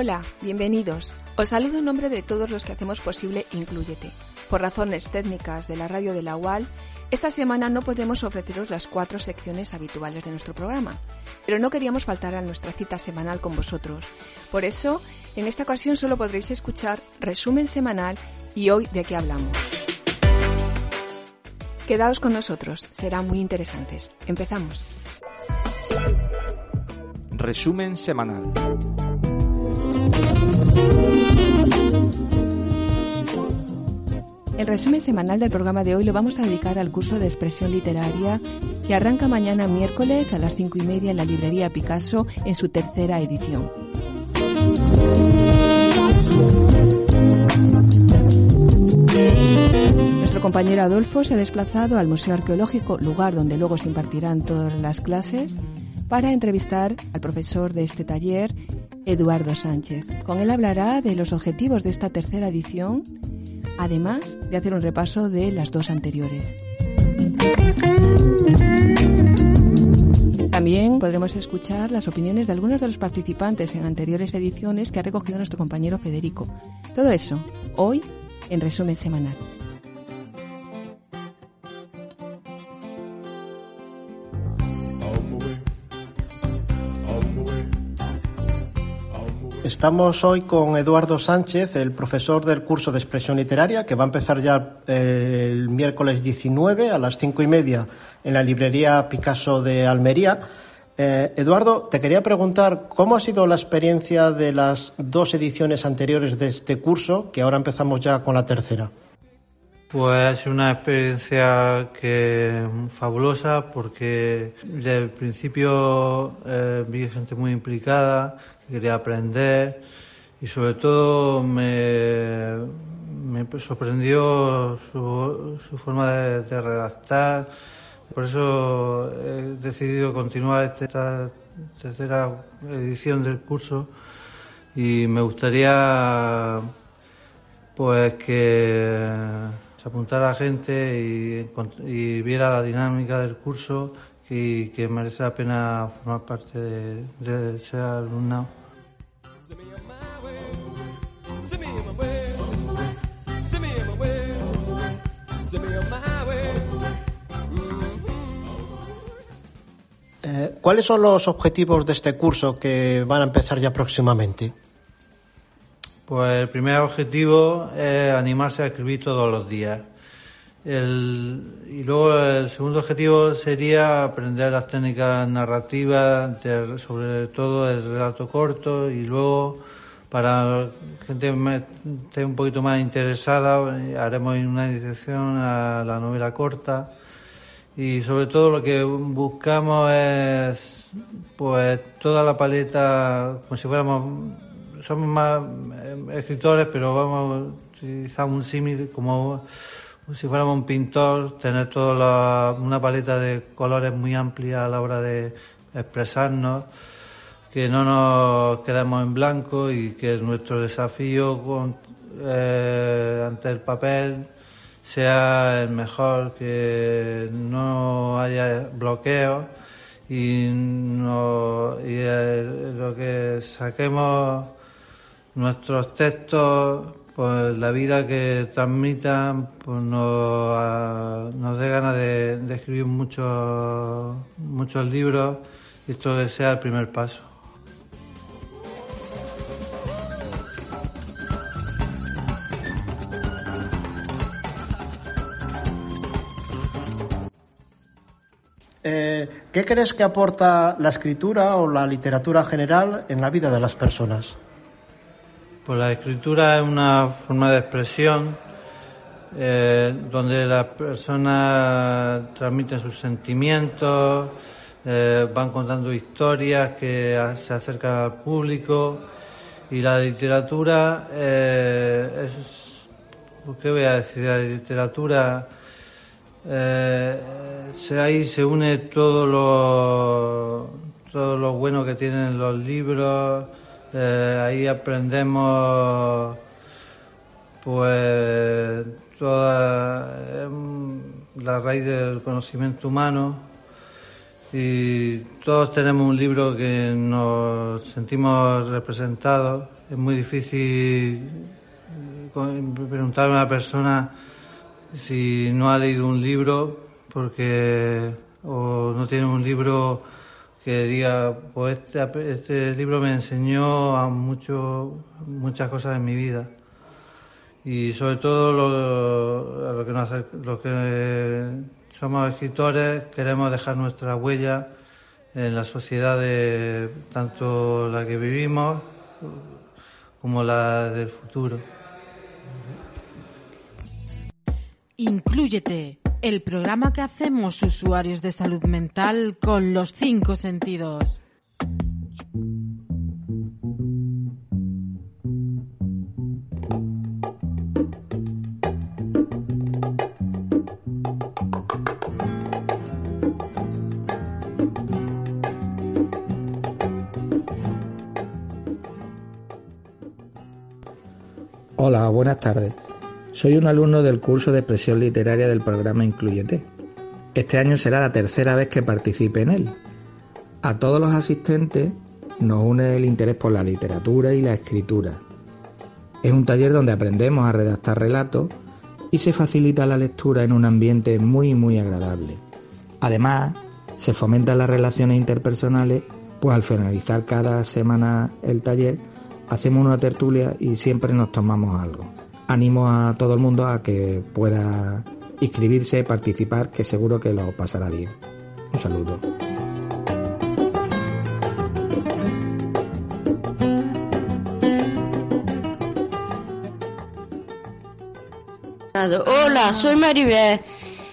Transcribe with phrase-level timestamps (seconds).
[0.00, 1.12] Hola, bienvenidos.
[1.34, 4.12] Os saludo en nombre de todos los que hacemos posible Incluyete.
[4.48, 6.68] Por razones técnicas de la radio de la UAL,
[7.10, 10.96] esta semana no podemos ofreceros las cuatro secciones habituales de nuestro programa,
[11.46, 14.04] pero no queríamos faltar a nuestra cita semanal con vosotros.
[14.52, 15.02] Por eso,
[15.34, 18.16] en esta ocasión solo podréis escuchar resumen semanal
[18.54, 19.50] y hoy de qué hablamos.
[21.88, 24.12] Quedaos con nosotros, serán muy interesantes.
[24.28, 24.84] Empezamos.
[27.32, 28.52] Resumen semanal.
[34.58, 37.70] El resumen semanal del programa de hoy lo vamos a dedicar al curso de expresión
[37.70, 38.40] literaria
[38.86, 42.68] que arranca mañana miércoles a las cinco y media en la librería Picasso en su
[42.68, 43.70] tercera edición.
[50.18, 54.74] Nuestro compañero Adolfo se ha desplazado al Museo Arqueológico, lugar donde luego se impartirán todas
[54.80, 55.54] las clases,
[56.08, 58.54] para entrevistar al profesor de este taller,
[59.08, 60.06] Eduardo Sánchez.
[60.26, 63.02] Con él hablará de los objetivos de esta tercera edición,
[63.78, 66.54] además de hacer un repaso de las dos anteriores.
[70.50, 75.02] También podremos escuchar las opiniones de algunos de los participantes en anteriores ediciones que ha
[75.02, 76.44] recogido nuestro compañero Federico.
[76.94, 77.38] Todo eso,
[77.76, 78.02] hoy,
[78.50, 79.34] en resumen semanal.
[89.68, 94.06] Estamos hoy con Eduardo Sánchez, el profesor del curso de expresión literaria, que va a
[94.06, 97.86] empezar ya eh, el miércoles 19 a las cinco y media
[98.24, 100.40] en la librería Picasso de Almería.
[100.96, 106.38] Eh, Eduardo, te quería preguntar cómo ha sido la experiencia de las dos ediciones anteriores
[106.38, 108.90] de este curso, que ahora empezamos ya con la tercera.
[109.88, 118.36] Pues es una experiencia que fabulosa porque desde el principio eh, vi gente muy implicada,
[118.68, 119.82] quería aprender
[120.40, 122.56] y sobre todo me,
[123.28, 127.48] me sorprendió su, su forma de, redactar.
[128.14, 131.30] Por eso he decidido continuar esta
[131.80, 133.88] tercera edición del curso
[134.76, 136.60] y me gustaría
[137.76, 139.10] pues que
[139.76, 141.50] se apuntara gente y,
[141.84, 143.92] y viera la dinámica del curso
[144.30, 148.57] y que merece la pena formar parte de, de ser alumnado.
[160.68, 164.52] ¿Cuáles son los objetivos de este curso que van a empezar ya próximamente?
[166.04, 169.80] Pues el primer objetivo es animarse a escribir todos los días.
[170.66, 176.36] El- y luego el segundo objetivo sería aprender las técnicas narrativas,
[176.76, 179.60] sobre todo el relato corto, y luego
[180.10, 180.68] para
[181.06, 181.62] gente que
[182.08, 186.92] esté un poquito más interesada haremos una iniciación a la novela corta
[187.80, 190.90] y sobre todo lo que buscamos es
[191.36, 194.32] pues toda la paleta como si fuéramos
[194.82, 195.40] somos más
[195.84, 199.44] eh, escritores pero vamos a utilizar un símil como
[200.12, 204.80] si fuéramos un pintor tener toda la- una paleta de colores muy amplia a la
[204.80, 205.32] hora de
[205.72, 206.64] expresarnos
[207.52, 211.74] que no nos quedemos en blanco y que nuestro desafío
[212.20, 214.26] eh, ante el papel
[214.88, 219.44] sea el mejor, que no haya bloqueos
[220.08, 222.02] y, no, y
[222.74, 224.46] lo que saquemos
[225.34, 232.86] nuestros textos, pues la vida que transmitan, pues nos, nos dé ganas de, de escribir
[232.86, 235.36] muchos, muchos libros
[235.86, 237.20] y esto que sea el primer paso.
[249.58, 253.74] ¿Qué crees que aporta la escritura o la literatura general en la vida de las
[253.74, 254.36] personas?
[255.66, 258.36] Pues la escritura es una forma de expresión
[259.36, 264.28] eh, donde las personas transmiten sus sentimientos,
[264.84, 269.00] eh, van contando historias que se acercan al público
[269.72, 272.88] y la literatura eh, es,
[273.60, 274.22] ¿qué voy a decir?
[274.22, 275.48] La literatura
[276.44, 280.70] se, ahí se une todo lo,
[281.10, 283.44] todo lo bueno que tienen los libros,
[283.92, 286.36] ahí aprendemos
[287.62, 288.86] pues
[289.18, 291.00] toda em,
[291.42, 293.36] la raíz del conocimiento humano
[294.52, 299.68] y todos tenemos un libro que nos sentimos representados.
[299.90, 301.28] Es muy difícil
[302.36, 304.10] eh, preguntarme a una persona
[304.94, 308.14] si no ha leído un libro porque
[308.44, 310.02] o no tiene un libro
[310.64, 316.48] que diga pues este, este libro me enseñó a mucho muchas cosas en mi vida
[317.64, 324.68] y sobre todo lo, lo que, que somos escritores queremos dejar nuestra huella
[325.34, 328.80] en la sociedad de tanto la que vivimos
[330.20, 331.77] como la del futuro.
[335.00, 341.20] Inclúyete, el programa que hacemos usuarios de salud mental con los cinco sentidos.
[361.76, 362.74] Hola, buenas tardes.
[363.32, 366.64] Soy un alumno del curso de expresión literaria del programa Incluyete.
[367.34, 369.70] Este año será la tercera vez que participe en él.
[370.62, 371.92] A todos los asistentes
[372.40, 375.12] nos une el interés por la literatura y la escritura.
[376.22, 378.48] Es un taller donde aprendemos a redactar relatos
[379.10, 382.36] y se facilita la lectura en un ambiente muy muy agradable.
[383.00, 383.52] Además,
[383.96, 386.02] se fomentan las relaciones interpersonales,
[386.40, 388.98] pues al finalizar cada semana el taller
[389.48, 392.04] hacemos una tertulia y siempre nos tomamos algo.
[392.48, 395.04] Animo a todo el mundo a que pueda
[395.40, 398.08] inscribirse, participar, que seguro que lo pasará bien.
[398.72, 399.20] Un saludo.
[409.26, 410.60] Hola, soy Maribel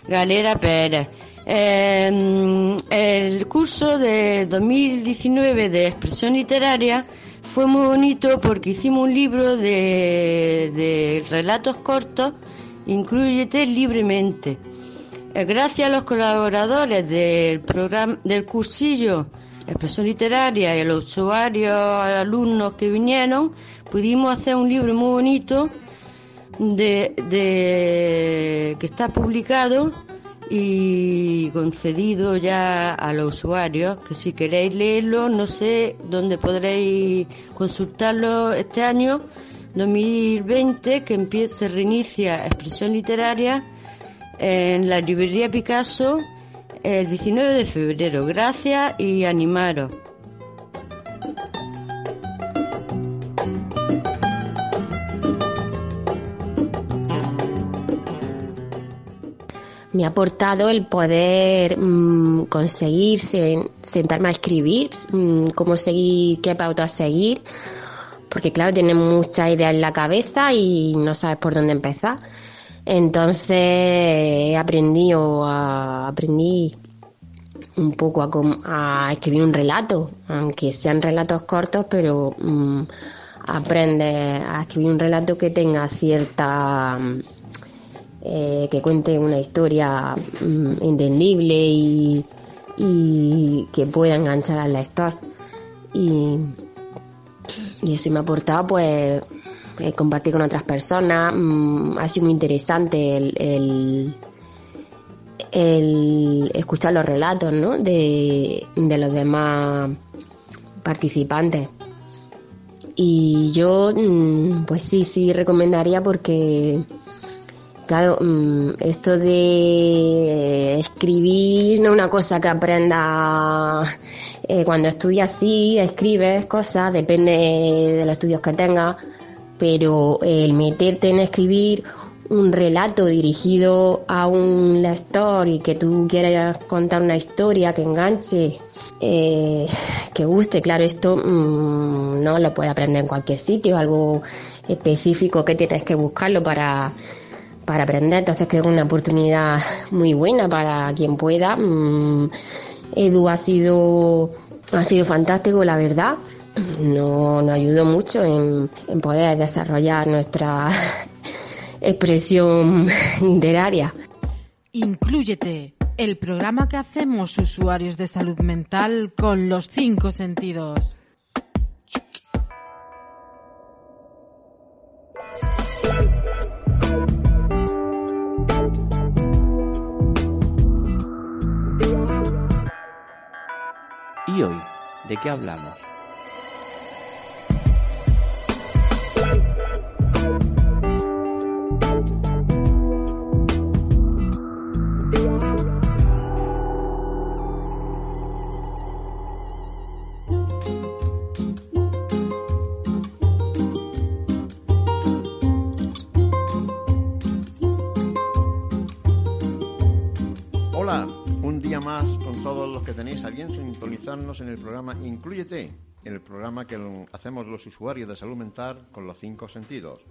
[0.07, 1.09] Galera Pérez.
[1.45, 7.05] Em, el curso de 2019 de expresión literaria
[7.45, 12.33] fue muy bonito porque hicimos un libro de, relatos cortos,
[12.87, 14.59] Incluyete libremente.
[15.33, 19.25] Eh, gracias a los colaboradores del programa, del cursillo
[19.67, 23.53] Expresión Literaria y a los usuarios, alumnos que vinieron,
[23.89, 25.69] pudimos hacer un libro muy bonito
[26.59, 29.91] de, de que está publicado
[30.49, 38.53] y concedido ya a los usuarios, que si queréis leerlo, no sé dónde podréis consultarlo
[38.53, 39.21] este año
[39.75, 43.63] 2020, que empieza, se reinicia expresión literaria
[44.39, 46.19] en la librería Picasso
[46.83, 48.25] el 19 de febrero.
[48.25, 49.91] Gracias y animaros.
[59.95, 66.91] Me ha aportado el poder mm, conseguir sentarme a escribir, mm, cómo seguir, qué pautas
[66.91, 67.41] seguir,
[68.27, 72.19] porque claro, tienes muchas ideas en la cabeza y no sabes por dónde empezar.
[72.85, 76.75] Entonces he aprendido a, aprendí
[77.77, 78.21] un poco
[78.65, 82.81] a, escribir un relato, aunque sean relatos cortos, pero mm,
[83.47, 86.99] aprende a escribir un relato que tenga cierta
[88.27, 92.25] eh, que cuente una historia mm, entendible y,
[93.71, 95.13] que pueda enganchar al lector.
[95.93, 96.39] Y,
[97.83, 99.21] eso me ha aportado pues
[99.77, 101.35] eh, compartir con otras personas.
[101.35, 104.15] Mm, ha sido muy interesante el,
[105.51, 107.77] el, escuchar los relatos ¿no?
[107.77, 109.91] de, de los demás
[110.81, 111.69] participantes.
[112.95, 116.83] Y yo, mm, pues sí, sí recomendaría porque
[117.87, 123.83] Claro, mm, esto de escribir no es una cosa que aprenda
[124.47, 128.95] eh, cuando estudias, sí, escribes cosas, depende de los estudios que tengas,
[129.59, 131.83] pero el meterte en escribir
[132.29, 138.57] un relato dirigido a un lector y que tú quieras contar una historia que enganche,
[138.99, 139.67] eh,
[140.11, 144.23] que guste, claro, esto mm, no lo puedes aprender en cualquier sitio, algo
[144.67, 146.91] específico que tienes que buscarlo para
[147.65, 148.19] para aprender.
[148.19, 149.59] Entonces creo que es una oportunidad
[149.91, 151.55] muy buena para quien pueda.
[151.55, 152.29] Mm,
[152.95, 154.31] Edu ha sido,
[154.71, 156.15] ha sido fantástico, la verdad.
[156.79, 160.69] Nos, nos ayudó mucho en, en poder desarrollar nuestra
[161.81, 162.87] expresión
[163.21, 163.93] literaria.
[164.71, 170.94] Inclúyete, el programa que hacemos usuarios de salud mental con los cinco sentidos.
[184.35, 184.61] ¿Y hoy?
[185.07, 185.84] ¿De qué hablamos?
[210.77, 211.07] Hola,
[211.41, 215.71] un día más con todos los que tenéis a bien sintonizarnos en el programa Inclúyete,
[216.03, 216.77] en el programa que
[217.13, 220.01] hacemos los usuarios de salud mental con los cinco sentidos.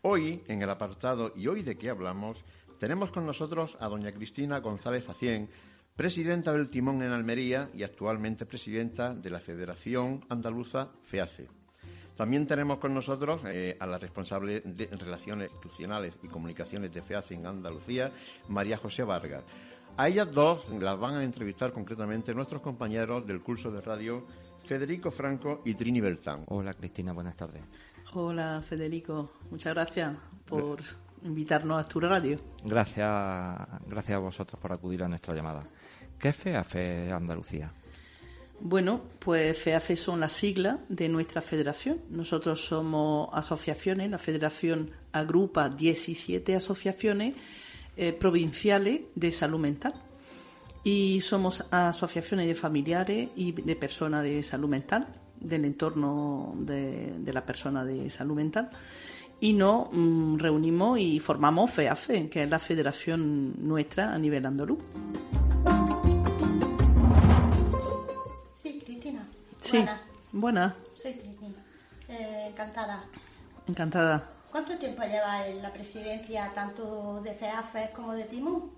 [0.00, 2.42] Hoy, en el apartado ¿Y hoy de qué hablamos?,
[2.78, 5.50] tenemos con nosotros a doña Cristina González Acien,
[5.94, 11.48] presidenta del Timón en Almería y actualmente presidenta de la Federación Andaluza FEACE.
[12.16, 17.34] También tenemos con nosotros eh, a la responsable de Relaciones Institucionales y Comunicaciones de FEACE
[17.34, 18.10] en Andalucía,
[18.48, 19.44] María José Vargas.
[19.98, 24.24] A ellas dos las van a entrevistar concretamente nuestros compañeros del curso de radio
[24.64, 26.44] Federico Franco y Trini Beltán.
[26.46, 27.64] Hola Cristina, buenas tardes.
[28.14, 30.78] Hola Federico, muchas gracias por
[31.24, 32.36] invitarnos a tu radio.
[32.64, 35.64] Gracias, gracias a vosotros por acudir a nuestra llamada.
[36.16, 37.72] ¿Qué es FEAFE Andalucía?
[38.60, 42.02] Bueno, pues FEAFE son las siglas de nuestra federación.
[42.08, 47.34] Nosotros somos asociaciones, la federación agrupa 17 asociaciones
[47.98, 49.92] eh, provinciales de salud mental.
[50.84, 57.32] Y somos asociaciones de familiares y de personas de salud mental, del entorno de, de
[57.32, 58.70] la persona de salud mental.
[59.40, 64.78] Y nos mm, reunimos y formamos FEAFE, que es la federación nuestra a nivel andaluz.
[68.54, 69.26] Sí, Cristina.
[69.60, 70.00] Sí, Buena.
[70.32, 71.54] buena, Soy Cristina.
[72.08, 73.04] Eh, encantada.
[73.66, 74.37] encantada.
[74.50, 78.70] ¿Cuánto tiempo lleva en la presidencia tanto de FEAFES como de Timón?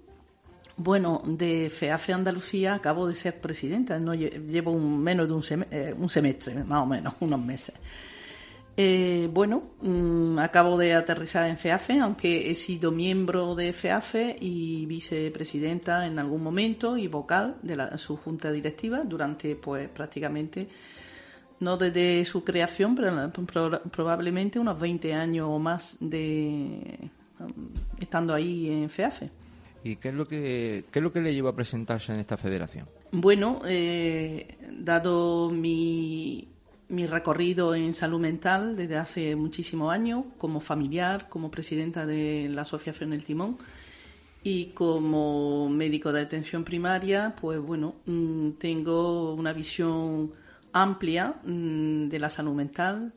[0.77, 5.43] Bueno, de FEAFE Andalucía acabo de ser presidenta, no lle- llevo un, menos de un,
[5.43, 7.75] sem- eh, un semestre, más o menos, unos meses.
[8.77, 14.87] Eh, bueno, mm, acabo de aterrizar en FEAFE, aunque he sido miembro de FEAFE y
[14.87, 20.67] vicepresidenta en algún momento y vocal de la- su junta directiva durante, pues, prácticamente,
[21.61, 26.99] no desde su creación, pero pro- probablemente unos 20 años o más de
[27.39, 29.31] mm, estando ahí en FEAFE.
[29.83, 32.37] ¿Y qué es lo que, qué es lo que le llevó a presentarse en esta
[32.37, 32.87] federación?
[33.13, 36.49] Bueno, eh, dado mi,
[36.91, 42.63] mi recorrido en salud mental desde hace muchísimos años, como familiar, como presidenta de la
[42.63, 43.57] Asociación El Timón
[44.45, 50.33] y como médico de atención primaria, pues bueno, mm, tengo una visión
[50.73, 53.13] amplia mm, de la salud mental,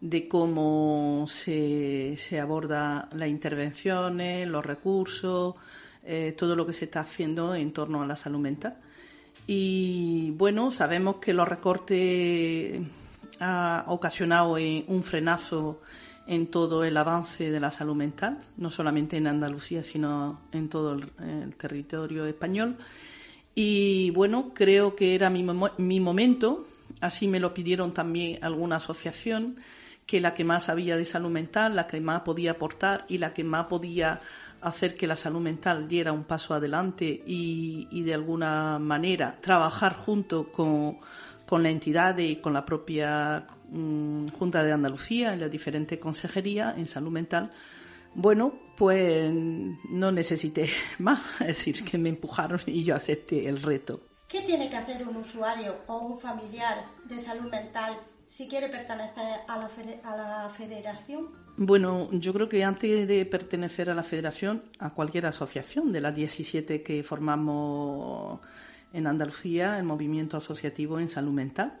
[0.00, 5.54] de cómo se, se aborda las intervenciones, los recursos,
[6.04, 8.76] eh, todo lo que se está haciendo en torno a la salud mental.
[9.46, 12.80] Y bueno, sabemos que los recortes
[13.40, 15.80] ha ocasionado eh, un frenazo
[16.26, 20.94] en todo el avance de la salud mental, no solamente en Andalucía, sino en todo
[20.94, 22.76] el, el territorio español.
[23.54, 25.44] Y bueno, creo que era mi,
[25.78, 26.66] mi momento,
[27.00, 29.56] así me lo pidieron también alguna asociación,
[30.06, 33.34] que la que más sabía de salud mental, la que más podía aportar y la
[33.34, 34.20] que más podía
[34.60, 40.50] hacer que la salud mental diera un paso adelante y, de alguna manera trabajar junto
[40.50, 40.98] con,
[41.62, 46.86] la entidad y con la propia mm, Junta de Andalucía y las diferentes consejerías en
[46.86, 47.50] salud mental,
[48.14, 54.00] bueno, pues no necesité más, es decir, que me empujaron y yo acepté el reto.
[54.28, 59.40] ¿Qué tiene que hacer un usuario o un familiar de salud mental si quiere pertenecer
[59.46, 61.28] a la, federación?
[61.56, 66.14] Bueno, yo creo que antes de pertenecer a la federación, a cualquier asociación de las
[66.14, 68.40] 17 que formamos
[68.92, 71.78] en Andalucía, el movimiento asociativo en salud mental,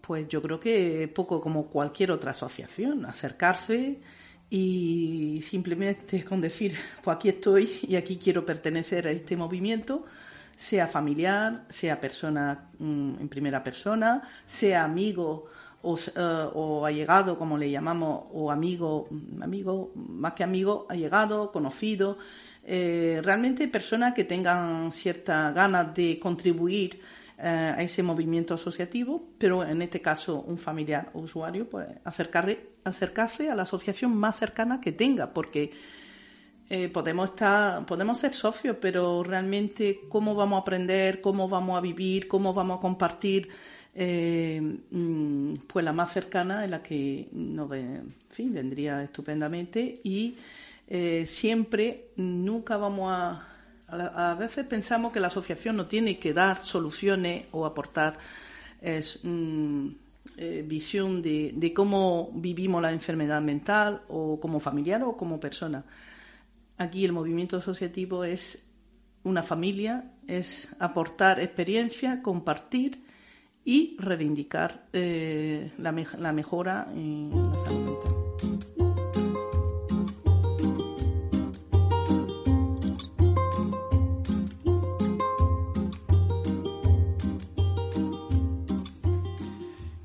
[0.00, 4.00] pues yo creo que poco como cualquier otra asociación, acercarse
[4.48, 10.04] y simplemente con decir, pues aquí estoy y aquí quiero pertenecer a este movimiento,
[10.54, 15.46] sea familiar, sea persona mm, en primera persona, sea amigo
[15.82, 19.08] o, eh, o allegado, como le llamamos, o amigo,
[19.40, 22.18] amigo, más que amigo, allegado, conocido,
[22.66, 27.00] eh, realmente personas que tengan cierta ganas de contribuir
[27.36, 32.70] eh, a ese movimiento asociativo, pero en este caso un familiar o usuario, pues acercarle,
[32.84, 35.72] acercarse a la asociación más cercana que tenga, porque
[36.70, 41.80] eh, podemos estar, podemos ser socios, pero realmente cómo vamos a aprender, cómo vamos a
[41.82, 43.48] vivir, cómo vamos a compartir,
[43.94, 47.70] eh, mm, pues la más cercana es la que nos
[48.30, 50.36] fin, vendría estupendamente y
[50.88, 56.64] eh, siempre, nunca vamos a, a, veces pensamos que la asociación no tiene que dar
[56.64, 58.18] soluciones o aportar
[59.22, 59.88] mm,
[60.64, 65.84] visión de, de cómo vivimos la enfermedad mental o como familiar o como persona
[66.76, 68.68] Aquí el movimiento asociativo es
[69.22, 73.04] una familia, es aportar experiencia, compartir
[73.64, 78.12] y reivindicar eh, la, mejora en la salud mental.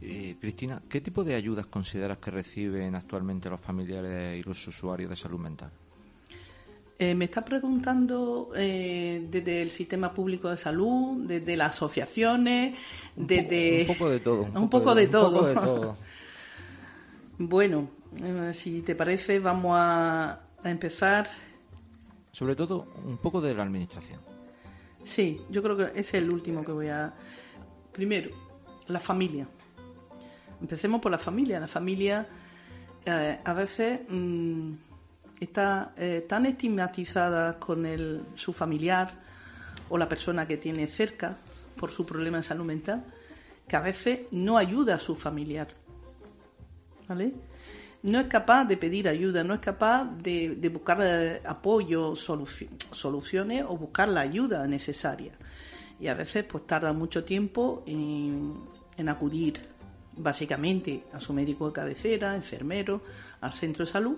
[0.01, 5.09] Eh, Cristina, ¿qué tipo de ayudas consideras que reciben actualmente los familiares y los usuarios
[5.09, 5.71] de salud mental?
[7.01, 12.75] Eh, me está preguntando eh, desde el sistema público de salud, desde las asociaciones,
[13.15, 13.83] desde...
[13.83, 14.41] un poco de todo.
[14.43, 15.95] Un, poco, de, todo.
[17.37, 17.87] bueno,
[18.21, 21.29] eh, si te parece, vamos a, empezar.
[22.33, 24.19] Sobre todo, un poco de la administración.
[25.01, 27.13] Sí, yo creo que ese es el último que voy a.
[27.93, 28.31] Primero,
[28.87, 29.47] la familia.
[30.59, 31.61] Empecemos por la familia.
[31.61, 32.27] La familia,
[33.05, 34.01] a veces.
[34.09, 34.73] Mm,
[35.39, 39.13] está eh, tan estigmatizada con el, su familiar
[39.89, 41.37] o la persona que tiene cerca
[41.75, 43.03] por su problema de salud mental
[43.67, 45.67] que a veces no ayuda a su familiar.
[47.07, 47.33] ¿Vale?
[48.01, 53.77] No es capaz de pedir ayuda, no es capaz de, buscar eh, apoyo, soluciones o
[53.77, 55.33] buscar la ayuda necesaria.
[55.99, 58.55] Y a veces pues tarda mucho tiempo en,
[58.97, 59.59] en acudir
[60.15, 63.01] básicamente a su médico de cabecera, enfermero,
[63.41, 64.17] al centro de salud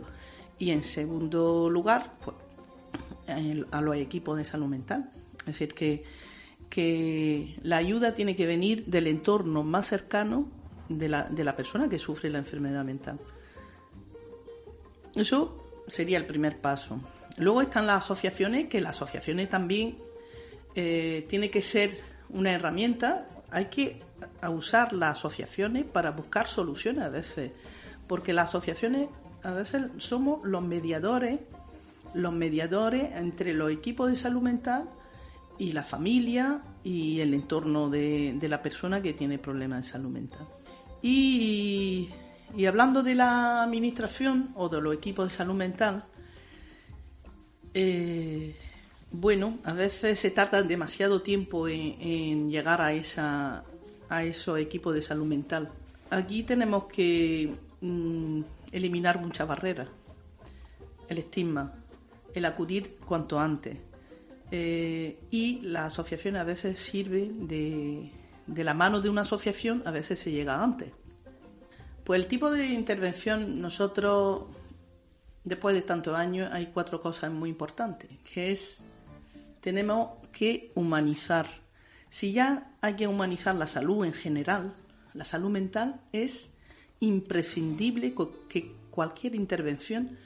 [0.62, 2.38] y en segundo lugar, pues,
[3.71, 5.12] a los equipos de salud mental.
[5.39, 6.04] Es decir, que,
[6.69, 10.47] que la ayuda tiene que venir del entorno más cercano
[10.88, 13.19] de la, de la persona que sufre la enfermedad mental.
[15.15, 17.02] Eso sería el primer paso.
[17.38, 19.97] Luego están las asociaciones, que las asociaciones también
[20.76, 21.97] eh, tiene que ser
[22.30, 23.28] una herramienta.
[23.50, 24.00] Hay que
[24.47, 27.52] usar las asociaciones para buscar soluciones a veces,
[28.06, 29.10] porque las asociaciones
[29.43, 31.39] a veces somos los mediadores,
[32.13, 34.89] los mediadores entre los equipos de salud mental
[35.58, 40.47] y la familia y el entorno de, la persona que tiene problemas de salud mental.
[41.01, 42.10] Y,
[42.67, 46.04] hablando de la administración o de los equipos de salud mental,
[47.73, 48.56] eh,
[49.12, 53.63] bueno, a veces se tarda demasiado tiempo en, llegar a, esa,
[54.10, 55.69] a esos equipos de salud mental.
[56.10, 59.88] Aquí tenemos que mm, eliminar muchas barreras.
[61.07, 61.73] El estigma,
[62.34, 63.77] el acudir cuanto antes.
[64.49, 68.12] Eh, y la asociación a veces sirve de,
[68.47, 70.91] de la mano de una asociación, a veces se llega antes.
[72.03, 74.45] Pues el tipo de intervención, nosotros,
[75.43, 78.84] después de tantos años, hay cuatro cosas muy importantes, que es,
[79.60, 81.47] tenemos que humanizar.
[82.10, 84.75] Si ya hay que humanizar la salud en general,
[85.13, 86.57] la salud mental es
[87.01, 88.13] imprescindible
[88.47, 90.17] que cualquier intervención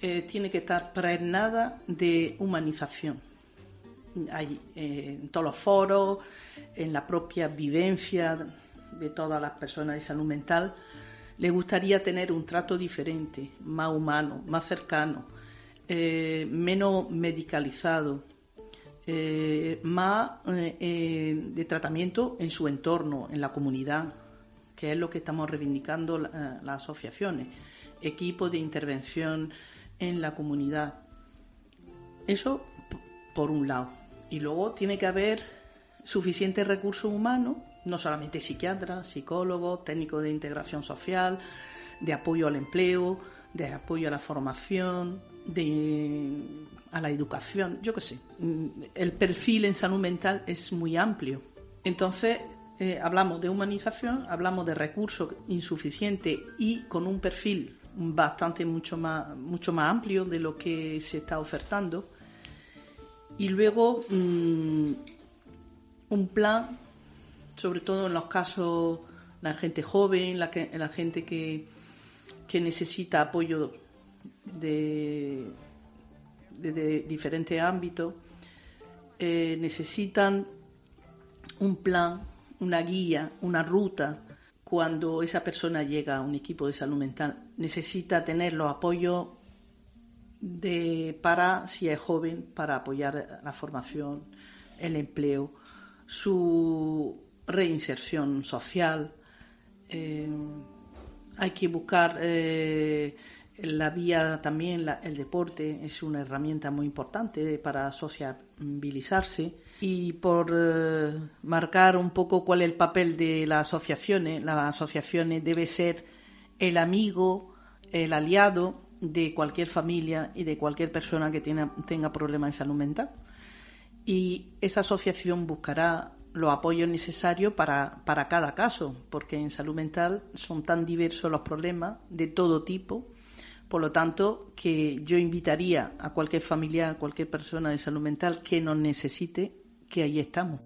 [0.00, 3.20] eh, tiene que estar pregnada de humanización.
[4.16, 6.18] Eh, en todos los foros,
[6.74, 8.36] en la propia vivencia
[8.98, 10.74] de todas las personas de salud mental,
[11.38, 15.26] le gustaría tener un trato diferente, más humano, más cercano,
[15.88, 18.24] eh, menos medicalizado,
[19.82, 24.14] más de tratamiento en su entorno, en la comunidad,
[24.84, 27.46] que es lo que estamos reivindicando las asociaciones,
[28.02, 29.50] equipos de intervención
[29.98, 30.96] en la comunidad.
[32.26, 32.66] Eso
[33.34, 33.88] por un lado.
[34.28, 35.40] Y luego tiene que haber
[36.04, 41.38] suficientes recursos humanos, no solamente psiquiatras, psicólogos, técnicos de integración social,
[42.00, 43.18] de apoyo al empleo,
[43.54, 46.42] de apoyo a la formación, de,
[46.92, 48.18] a la educación, yo qué sé.
[48.94, 51.40] El perfil en salud mental es muy amplio.
[51.84, 52.38] Entonces,
[52.84, 59.34] eh, hablamos de humanización, hablamos de recursos insuficientes y con un perfil bastante mucho más,
[59.34, 62.10] mucho más amplio de lo que se está ofertando.
[63.38, 64.92] Y luego mm,
[66.10, 66.78] un plan,
[67.56, 69.00] sobre todo en los casos
[69.40, 70.48] la gente joven, la,
[70.88, 71.66] gente que,
[72.46, 73.72] que necesita apoyo
[74.44, 75.50] de,
[76.50, 78.12] de, de diferentes ámbitos,
[79.18, 80.46] eh, necesitan
[81.60, 82.20] un plan,
[82.60, 84.22] una guía, una ruta.
[84.62, 89.28] Cuando esa persona llega a un equipo de salud mental, necesita tener los apoyos
[90.40, 94.24] de, para, si es joven, para apoyar la formación,
[94.78, 95.52] el empleo,
[96.06, 99.14] su reinserción social.
[99.88, 100.28] Eh,
[101.36, 103.16] hay que buscar eh,
[103.58, 109.54] la vía también, el deporte es una herramienta muy importante para sociabilizarse.
[109.80, 115.44] Y por eh, marcar un poco cuál es el papel de las asociaciones, las asociaciones
[115.44, 116.04] debe ser
[116.58, 117.54] el amigo,
[117.92, 122.74] el aliado de cualquier familia y de cualquier persona que tiene- tenga problemas de salud
[122.74, 123.10] mental
[124.06, 130.22] y esa asociación buscará los apoyos necesarios para, para cada caso, porque en salud mental
[130.34, 133.06] son tan diversos los problemas de todo tipo.
[133.68, 138.42] Por lo tanto, que yo invitaría a cualquier familiar, a cualquier persona de salud mental
[138.42, 139.54] que nos necesite,
[139.94, 140.60] que ahí estamos.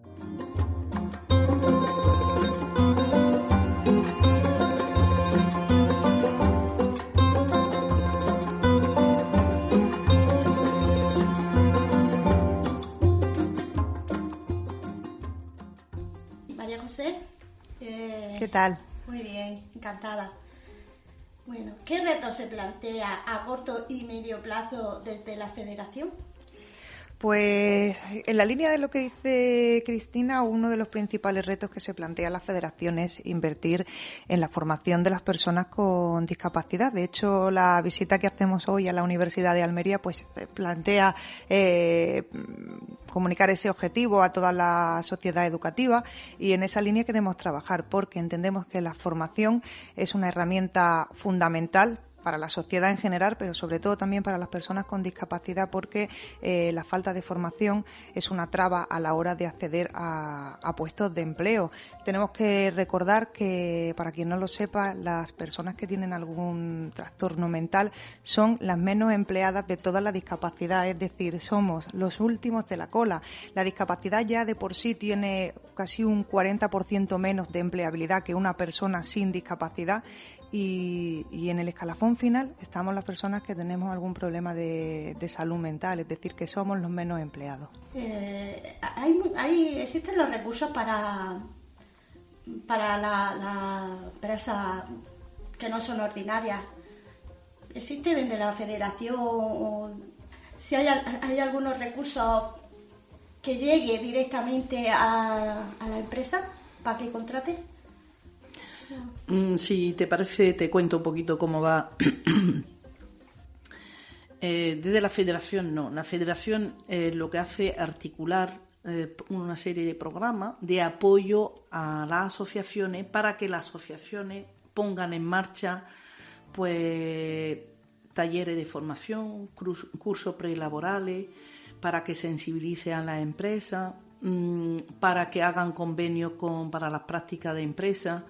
[16.57, 17.19] María José.
[17.83, 18.79] eh, ¿Qué tal?
[19.07, 20.33] Muy bien, encantada.
[21.45, 26.13] Bueno, ¿qué reto se plantea a corto y medio plazo desde la Federación?
[27.19, 31.81] Pues en la línea de lo que dice Cristina, uno de los principales retos que
[31.81, 33.89] se plantea la Federación es invertir
[34.29, 36.93] en la formación de las personas con discapacidad.
[36.93, 41.17] De hecho, la visita que hacemos hoy a la Universidad de Almería pues eh, plantea
[41.49, 42.29] eh,
[43.13, 46.05] comunicar ese objetivo a toda la sociedad educativa
[46.39, 49.65] y en esa línea queremos trabajar porque entendemos que la formación
[49.97, 54.49] es una herramienta fundamental para la sociedad en general, pero sobre todo también para las
[54.49, 56.09] personas con discapacidad, porque
[56.43, 60.77] eh, la falta de formación es una traba a la hora de acceder a, a
[60.77, 61.71] puestos de empleo.
[62.05, 67.49] Tenemos que recordar que, para quien no lo sepa, las personas que tienen algún trastorno
[67.49, 72.77] mental son las menos empleadas de toda la discapacidad, es decir, somos los últimos de
[72.77, 73.23] la cola.
[73.55, 78.57] La discapacidad ya de por sí tiene casi un 40% menos de empleabilidad que una
[78.57, 80.03] persona sin discapacidad
[80.51, 85.57] y, y en el escalafón final estamos las personas que tenemos algún problema de, salud
[85.57, 87.69] mental, es decir, que somos los menos empleados.
[87.95, 88.79] Eh,
[89.37, 91.39] hay, existen los recursos para,
[92.67, 94.87] para la, empresa
[95.59, 96.61] que no son ordinarias.
[97.75, 100.17] ¿Existe desde la Federación?
[100.57, 102.45] si hay, hay algunos recursos
[103.43, 106.51] que llegue directamente a, a la empresa
[106.83, 107.59] para que contrate?
[109.27, 111.91] Mm, si te parece, te cuento un poquito cómo va.
[114.41, 115.91] Eh, desde la federación no.
[115.91, 121.55] La federación eh, lo que hace es articular eh, una serie de programas de apoyo
[121.73, 125.87] a las asociaciones para que las asociaciones pongan en marcha
[126.53, 127.59] pues
[128.15, 131.27] talleres de formación, cursos prelaborales,
[131.81, 137.55] para que sensibilicen a las empresas, mm, para que hagan convenios con, para las prácticas
[137.55, 138.23] de empresas.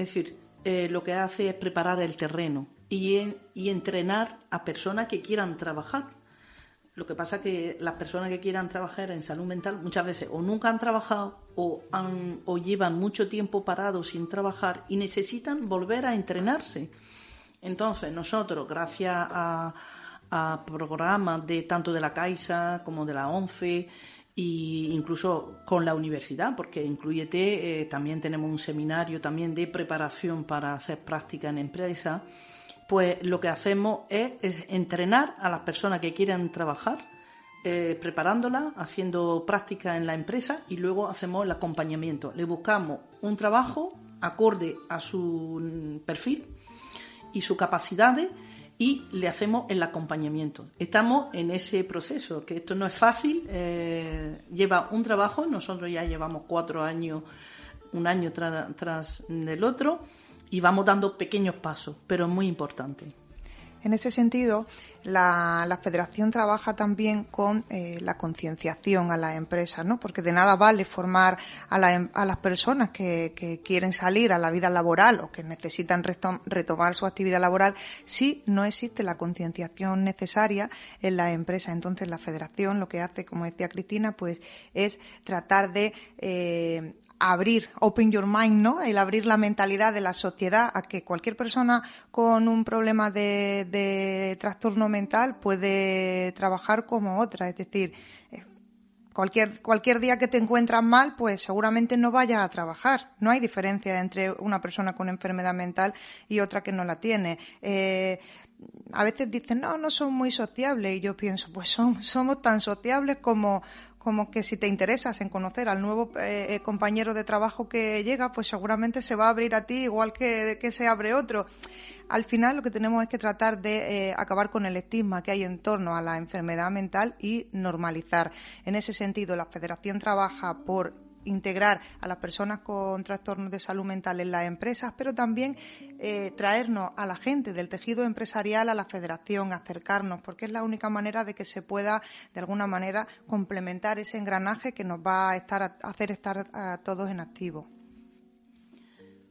[0.00, 4.64] Es decir, eh, lo que hace es preparar el terreno y, en- y entrenar a
[4.64, 6.08] personas que quieran trabajar.
[6.94, 10.42] Lo que pasa que las personas que quieran trabajar en salud mental muchas veces o
[10.42, 16.04] nunca han trabajado o, han, o llevan mucho tiempo parados sin trabajar y necesitan volver
[16.06, 16.90] a entrenarse.
[17.62, 19.72] Entonces, nosotros, gracias a,
[20.30, 23.88] a programas de tanto de la Caixa como de la ONFE
[24.36, 30.44] e incluso con la universidad, porque Incluyete eh, también tenemos un seminario también de preparación
[30.44, 32.22] para hacer práctica en empresa,
[32.88, 37.08] pues lo que hacemos es, entrenar a las personas que quieran trabajar,
[37.62, 42.32] eh, preparándolas, haciendo práctica en la empresa y luego hacemos el acompañamiento.
[42.34, 46.46] Le buscamos un trabajo acorde a su mm, perfil
[47.32, 48.28] y sus capacidades
[48.80, 50.70] y le hacemos el acompañamiento.
[50.78, 56.02] Estamos en ese proceso, que esto no es fácil, eh, lleva un trabajo, nosotros ya
[56.04, 57.22] llevamos cuatro años,
[57.92, 60.00] un año tra- tras del otro,
[60.48, 63.12] y vamos dando pequeños pasos, pero es muy importante.
[63.82, 64.66] En ese sentido,
[65.04, 69.98] la, Federación trabaja también con eh, la concienciación a las empresas, ¿no?
[69.98, 71.38] Porque de nada vale formar
[71.70, 76.94] a, em, las personas que, quieren salir a la vida laboral o que necesitan retomar
[76.94, 80.68] su actividad laboral si no existe la concienciación necesaria
[81.00, 81.72] en la empresa.
[81.72, 84.40] Entonces, la Federación lo que hace, como decía Cristina, pues
[84.74, 88.80] es tratar de eh, abrir, open your mind, ¿no?
[88.82, 93.66] El abrir la mentalidad de la sociedad a que cualquier persona con un problema de,
[93.70, 97.48] de trastorno mental puede trabajar como otra.
[97.48, 97.92] Es decir,
[98.32, 98.42] eh,
[99.12, 103.12] cualquier, cualquier día que te encuentras mal, pues seguramente no vayas a trabajar.
[103.20, 105.92] No hay diferencia entre una persona con enfermedad mental
[106.26, 107.38] y otra que no la tiene.
[107.60, 108.18] Eh,
[108.92, 110.96] a veces dicen, no, no son muy sociables.
[110.96, 113.62] Y yo pienso, pues son, somos tan sociables como,
[114.00, 118.02] como que si te interesas en conocer al nuevo eh, eh, compañero de trabajo que
[118.02, 121.44] llega, pues seguramente se va a abrir a ti igual que, que se abre otro.
[122.08, 125.32] Al final lo que tenemos es que tratar de eh, acabar con el estigma que
[125.32, 128.32] hay en torno a la enfermedad mental y normalizar.
[128.64, 133.84] En ese sentido, la Federación trabaja por integrar a las personas con trastornos de salud
[133.84, 135.56] mental en las empresas, pero también
[135.98, 140.62] eh, traernos a la gente del tejido empresarial a la federación, acercarnos, porque es la
[140.62, 142.02] única manera de que se pueda,
[142.34, 146.78] de alguna manera, complementar ese engranaje que nos va a, estar, a hacer estar a
[146.78, 147.68] todos en activo.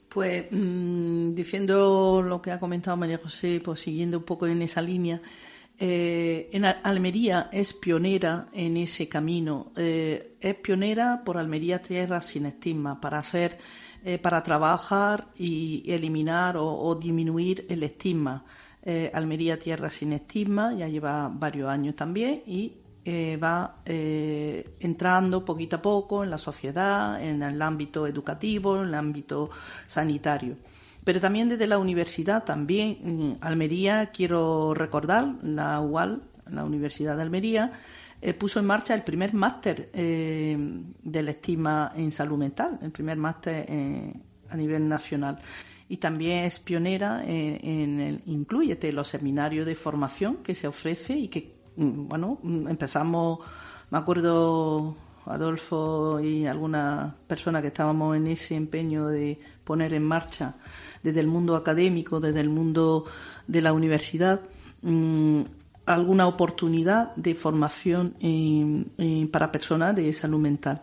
[0.10, 4.82] Pues mmm, diciendo lo que ha comentado María José, pues siguiendo un poco en esa
[4.82, 5.22] línea,
[5.82, 9.72] eh, en Almería es pionera en ese camino.
[9.78, 13.58] Eh, es pionera por Almería Tierra sin estigma para hacer,
[14.04, 18.44] eh, para trabajar y eliminar o, disminuir el estigma.
[19.14, 22.78] Almería Tierra sin estigma ya lleva varios años también y
[23.38, 29.50] va entrando poquito a poco en la sociedad, en el ámbito educativo, en el ámbito
[29.86, 30.56] sanitario
[31.04, 37.22] pero también desde la universidad, también en Almería, quiero recordar, la UAL, la Universidad de
[37.22, 37.74] Almería,
[38.22, 40.58] eh, puso en marcha el primer máster eh,
[41.02, 44.14] del estigma en salud mental, el primer máster eh,
[44.50, 45.40] a nivel nacional.
[45.88, 51.30] Y también es pionera en, el Incluyete, los seminarios de formación que se ofrece y
[51.30, 53.40] que, mm, bueno, mm, empezamos,
[53.90, 60.56] me acuerdo Adolfo y algunas personas que estábamos en ese empeño de poner en marcha
[61.04, 63.06] desde el mundo académico, desde el mundo
[63.48, 64.42] de la universidad,
[64.82, 65.42] mm,
[65.86, 68.14] alguna oportunidad de formación
[69.32, 70.82] para personas de salud mental.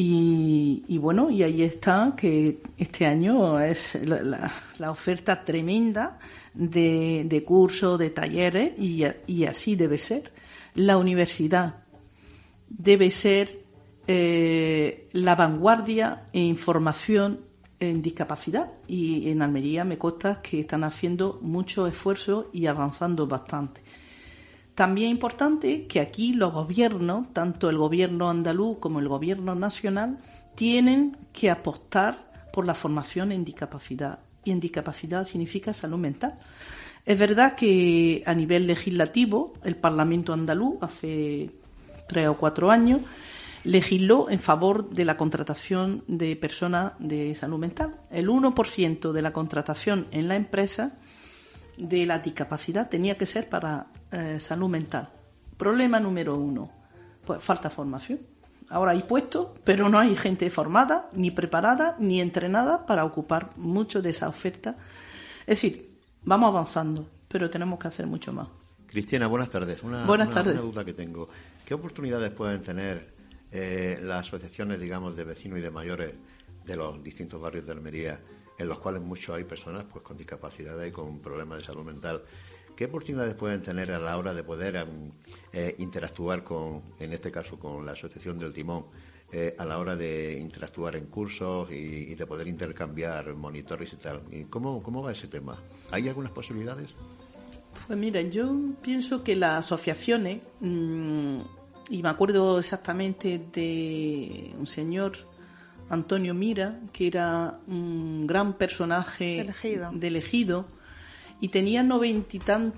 [0.00, 6.20] Y, bueno, y ahí está que este año es la, oferta tremenda
[6.54, 10.30] de, cursos, de talleres, y, y, así debe ser.
[10.74, 11.82] La universidad
[12.68, 13.64] debe ser
[14.06, 17.40] eh, la vanguardia en formación
[17.80, 23.82] en discapacidad y en Almería me consta que están haciendo mucho esfuerzo y avanzando bastante.
[24.74, 30.18] También es importante que aquí los gobiernos, tanto el gobierno andaluz como el gobierno nacional,
[30.54, 34.20] tienen que apostar por la formación en discapacidad.
[34.44, 36.38] Y en discapacidad significa salud mental.
[37.04, 41.50] Es verdad que a nivel legislativo, el Parlamento andaluz, hace
[42.08, 43.00] tres o cuatro años,
[43.64, 47.96] legisló en favor de la contratación de personas de salud mental.
[48.10, 50.98] El 1% de la contratación en la empresa
[51.76, 55.10] de la discapacidad tenía que ser para eh, salud mental.
[55.56, 56.70] Problema número uno,
[57.24, 58.20] pues falta formación.
[58.70, 64.02] Ahora hay puestos, pero no hay gente formada, ni preparada, ni entrenada para ocupar mucho
[64.02, 64.76] de esa oferta.
[65.40, 68.48] Es decir, vamos avanzando, pero tenemos que hacer mucho más.
[68.86, 69.82] Cristina, buenas tardes.
[69.82, 70.54] Una, buenas tardes.
[70.54, 71.28] una duda que tengo.
[71.64, 73.17] ¿Qué oportunidades pueden tener
[73.50, 76.14] eh, las asociaciones, digamos, de vecinos y de mayores
[76.64, 78.20] de los distintos barrios de Almería,
[78.58, 82.22] en los cuales muchos hay personas pues con discapacidades y con problemas de salud mental.
[82.76, 85.10] ¿Qué oportunidades pueden tener a la hora de poder em,
[85.52, 88.86] eh, interactuar con, en este caso, con la Asociación del Timón,
[89.32, 94.22] eh, a la hora de interactuar en cursos y, de poder intercambiar monitores y tal?
[94.30, 95.58] ¿Y cómo, ¿Cómo va ese tema?
[95.90, 96.90] ¿Hay algunas posibilidades?
[97.86, 101.40] Pues mira, yo pienso que las asociaciones mm,
[101.90, 105.12] y me acuerdo exactamente de un señor,
[105.88, 109.50] Antonio Mira, que era un gran personaje
[109.92, 110.66] de elegido,
[111.40, 112.74] y tenía noventa y, tan,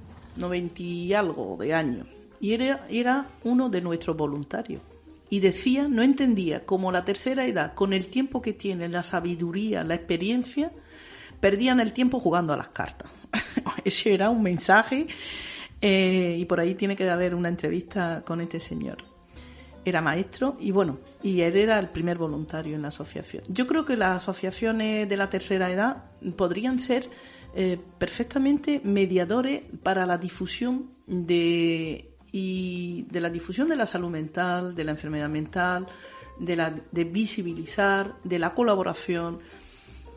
[0.76, 2.06] y algo de años.
[2.40, 4.82] Y era, era uno de nuestros voluntarios.
[5.28, 9.84] Y decía, no entendía cómo la tercera edad, con el tiempo que tiene, la sabiduría,
[9.84, 10.72] la experiencia,
[11.40, 13.10] perdían el tiempo jugando a las cartas.
[13.84, 15.06] Ese era un mensaje
[15.80, 18.98] eh, y por ahí tiene que haber una entrevista con este señor.
[19.84, 23.42] Era maestro y bueno, y él era el primer voluntario en la asociación.
[23.48, 26.04] Yo creo que las asociaciones de la tercera edad
[26.36, 27.08] podrían ser
[27.54, 34.74] eh, perfectamente mediadores para la difusión de, y de la difusión de la salud mental,
[34.74, 35.86] de la enfermedad mental,
[36.38, 39.40] de, la, de visibilizar, de la colaboración.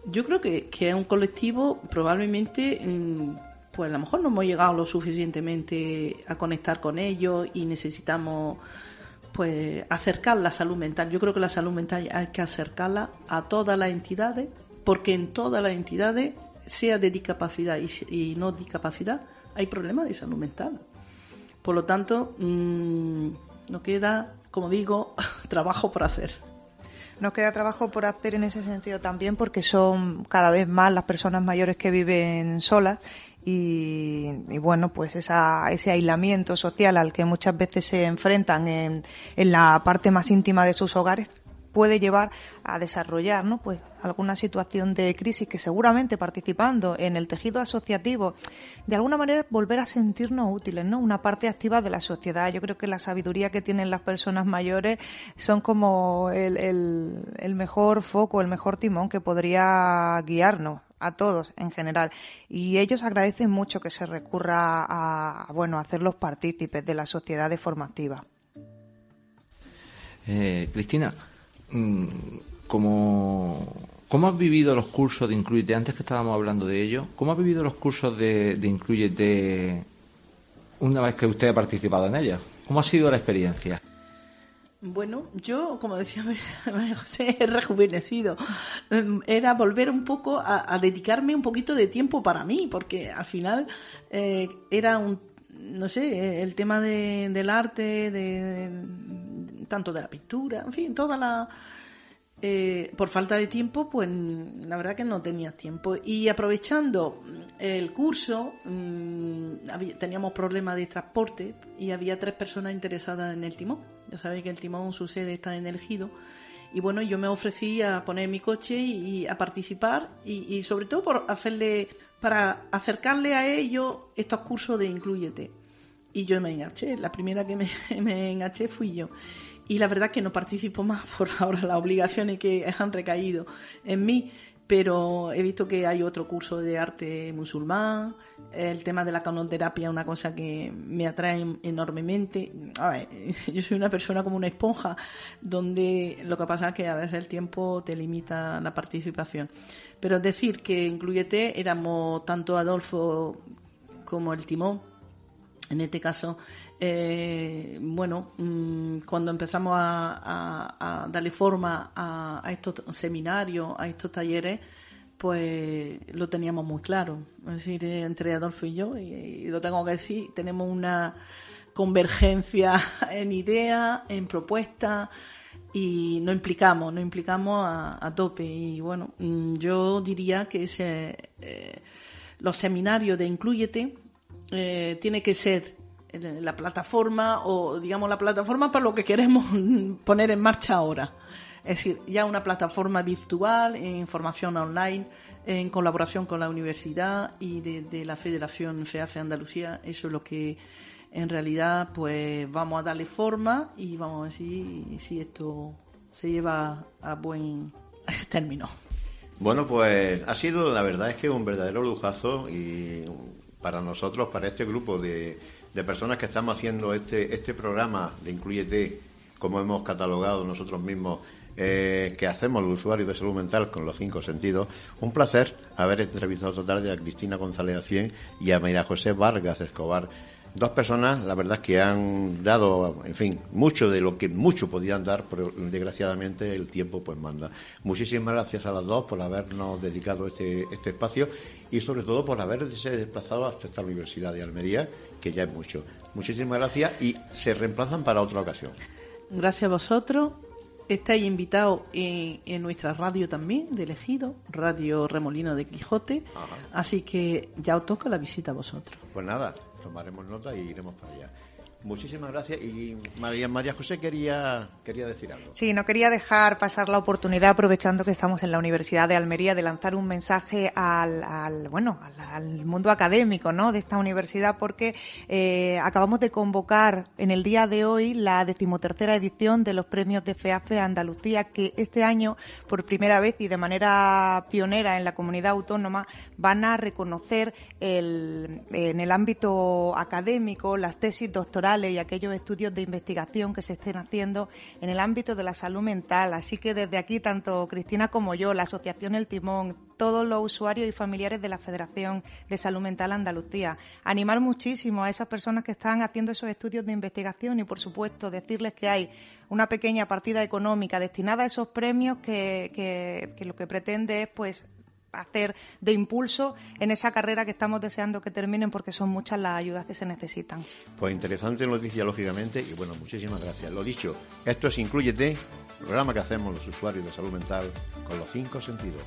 [0.05, 3.35] Yo creo que, que es un colectivo probablemente, mm,
[3.73, 8.57] pues a lo mejor no hemos llegado lo suficientemente a conectar con ellos y necesitamos
[9.31, 11.09] pues acercar la salud mental.
[11.09, 14.47] Yo creo que la salud mental hay que acercarla a todas las entidades,
[14.83, 16.33] porque en todas las entidades,
[16.67, 17.77] sea de discapacidad
[18.09, 19.21] y, no discapacidad,
[19.55, 20.79] hay problemas de salud mental.
[21.63, 23.29] Por lo tanto, mmm,
[23.71, 25.15] nos queda, como digo,
[25.49, 26.31] trabajo por hacer.
[27.19, 31.05] Nos queda trabajo por hacer en ese sentido también porque son cada vez más las
[31.05, 32.99] personas mayores que viven solas
[33.45, 39.03] y, bueno, pues esa, ese aislamiento social al que muchas veces se enfrentan en,
[39.35, 41.29] en la parte más íntima de sus hogares
[41.73, 42.31] puede llevar
[42.63, 43.57] a desarrollar ¿no?
[43.57, 48.35] pues alguna situación de crisis que seguramente participando en el tejido asociativo
[48.87, 52.61] de alguna manera volver a sentirnos útiles no una parte activa de la sociedad yo
[52.61, 54.99] creo que la sabiduría que tienen las personas mayores
[55.35, 57.23] son como el,
[57.55, 62.11] mejor foco el mejor timón que podría guiarnos a todos en general.
[62.47, 67.49] Y ellos agradecen mucho que se recurra a, bueno, a hacerlos partícipes de la sociedad
[67.49, 68.25] de forma activa.
[70.25, 71.13] Eh, Cristina,
[72.67, 73.67] como,
[74.07, 75.75] ¿cómo has vivido los cursos de Incluyete?
[75.75, 79.83] Antes que estábamos hablando de ello, ¿cómo has vivido los cursos de, de Incluyete
[80.79, 82.41] una vez que usted ha participado en ellos?
[82.67, 83.81] ¿Cómo ha sido la experiencia?
[84.85, 86.25] Bueno, yo, como decía
[86.65, 88.35] María José, he rejuvenecido.
[88.89, 93.23] Em, era volver un poco a, dedicarme un poquito de tiempo para mí, porque al
[93.23, 93.67] final
[94.09, 95.21] eh, era un,
[95.57, 98.69] no sé, el tema de, del arte, de,
[99.67, 101.49] tanto de la pintura, en fin, toda la
[102.45, 105.95] eh, por falta de tiempo, pues la verdad que no tenía tiempo.
[106.03, 107.23] Y aprovechando
[107.57, 113.79] el curso, mm, teníamos problemas de transporte y había tres personas interesadas en el timón.
[114.11, 116.09] Ya sabéis que el timón, su sede está en el Gido.
[116.73, 121.01] Y bueno, yo me ofrecí a poner mi coche y, a participar y, sobre todo
[121.01, 121.87] por hacerle,
[122.19, 125.49] para acercarle a ellos estos cursos de Incluyete.
[126.11, 127.69] Y yo me enganché, la primera que me,
[128.01, 129.09] me enganché fui yo
[129.67, 133.45] y la verdad que no participo más por ahora las obligaciones que han recaído
[133.85, 134.31] en mí
[134.65, 138.15] pero he visto que hay otro curso de arte musulmán,
[138.51, 142.51] el tema de la canoterapia es una cosa que me atrae enormemente.
[143.53, 144.95] yo soy una persona como una esponja,
[145.41, 149.49] donde lo que pasa es que a veces el tiempo te limita la participación.
[149.99, 153.41] Pero decir que Incluyete éramos tanto Adolfo
[154.05, 154.81] como el timón,
[155.69, 156.37] en este caso
[156.85, 164.59] eh, bueno, mm, cuando empezamos a, darle forma a, estos seminarios, a estos talleres,
[165.17, 167.19] pues lo teníamos muy claro.
[167.47, 171.15] Es decir, entre Adolfo y yo, y, lo tengo que decir, tenemos una
[171.73, 172.75] convergencia
[173.09, 175.07] en ideas, en propuestas,
[175.71, 178.43] y nos implicamos, nos implicamos a, tope.
[178.43, 181.81] Y bueno, mm, yo diría que ese, eh,
[182.39, 183.95] los seminarios de Incluyete
[184.51, 185.82] eh, tiene que ser
[186.13, 189.45] la plataforma o digamos la plataforma para lo que queremos
[190.03, 191.13] poner en marcha ahora.
[191.63, 195.07] Es decir, ya una plataforma virtual, en formación online,
[195.45, 199.79] en colaboración con la universidad y de, la Federación FEAFE Andalucía.
[199.83, 200.57] Eso es lo que
[201.11, 205.73] en realidad pues vamos a darle forma y vamos a ver si, si esto
[206.11, 207.71] se lleva a buen
[208.29, 208.69] término.
[209.39, 213.05] Bueno, pues ha sido, la verdad es que un verdadero lujazo y
[213.63, 215.39] para nosotros, para este grupo de,
[215.73, 218.99] de personas que estamos haciendo este, este programa de Incluyete,
[219.39, 221.19] como hemos catalogado nosotros mismos,
[221.55, 224.67] eh, que hacemos los usuarios de salud mental con los cinco sentidos.
[225.01, 229.61] Un placer haber entrevistado esta tarde a Cristina González Acien y a María José Vargas
[229.61, 230.09] Escobar
[230.55, 235.03] dos personas, la verdad, que han dado, en fin, mucho de lo que mucho podían
[235.03, 237.49] dar, pero desgraciadamente el tiempo pues manda.
[237.83, 241.27] Muchísimas gracias a las dos por habernos dedicado este, este espacio
[241.71, 244.89] y sobre todo por haberse desplazado hasta esta Universidad de Almería,
[245.19, 245.83] que ya es mucho.
[246.13, 248.71] Muchísimas gracias y se reemplazan para otra ocasión.
[249.29, 250.33] Gracias a vosotros.
[250.89, 256.23] Estáis invitados en, nuestra radio también, de elegido, Radio Remolino de Quijote.
[256.73, 258.99] Así que ya os toca la visita a vosotros.
[259.13, 261.29] Pues nada, tomaremos nota y iremos para allá.
[261.83, 262.61] Muchísimas gracias.
[262.61, 265.51] Y María, María José quería, quería decir algo.
[265.53, 269.53] Sí, no quería dejar pasar la oportunidad, aprovechando que estamos en la Universidad de Almería,
[269.53, 271.99] de lanzar un mensaje al, al bueno,
[272.31, 273.73] al, mundo académico ¿no?
[273.73, 274.95] de esta universidad, porque
[275.27, 280.23] eh, acabamos de convocar en el día de hoy la decimotercera edición de los premios
[280.23, 282.37] de FEAFE Andalucía, que este año,
[282.69, 286.07] por primera vez y de manera pionera en la comunidad autónoma,
[286.37, 292.81] van a reconocer el, en el ámbito académico las tesis doctorales y aquellos estudios de
[292.81, 294.49] investigación que se estén haciendo
[294.81, 296.33] en el ámbito de la salud mental.
[296.33, 300.87] Así que desde aquí, tanto Cristina como yo, la Asociación El Timón, todos los usuarios
[300.87, 305.71] y familiares de la Federación de Salud Mental Andalucía, animar muchísimo a esas personas que
[305.71, 309.09] están haciendo esos estudios de investigación y, por supuesto, decirles que hay
[309.49, 314.27] una pequeña partida económica destinada a esos premios que, que, que lo que pretende es,
[314.27, 314.65] pues,
[315.13, 319.57] hacer de impulso en esa carrera que estamos deseando que terminen porque son muchas las
[319.57, 320.61] ayudas que se necesitan.
[320.97, 323.71] Pues interesante noticia, lógicamente, y bueno, muchísimas gracias.
[323.71, 325.37] Lo dicho, esto es Incluyete,
[325.79, 327.71] programa que hacemos los usuarios de salud mental
[328.07, 329.03] con los cinco sentidos.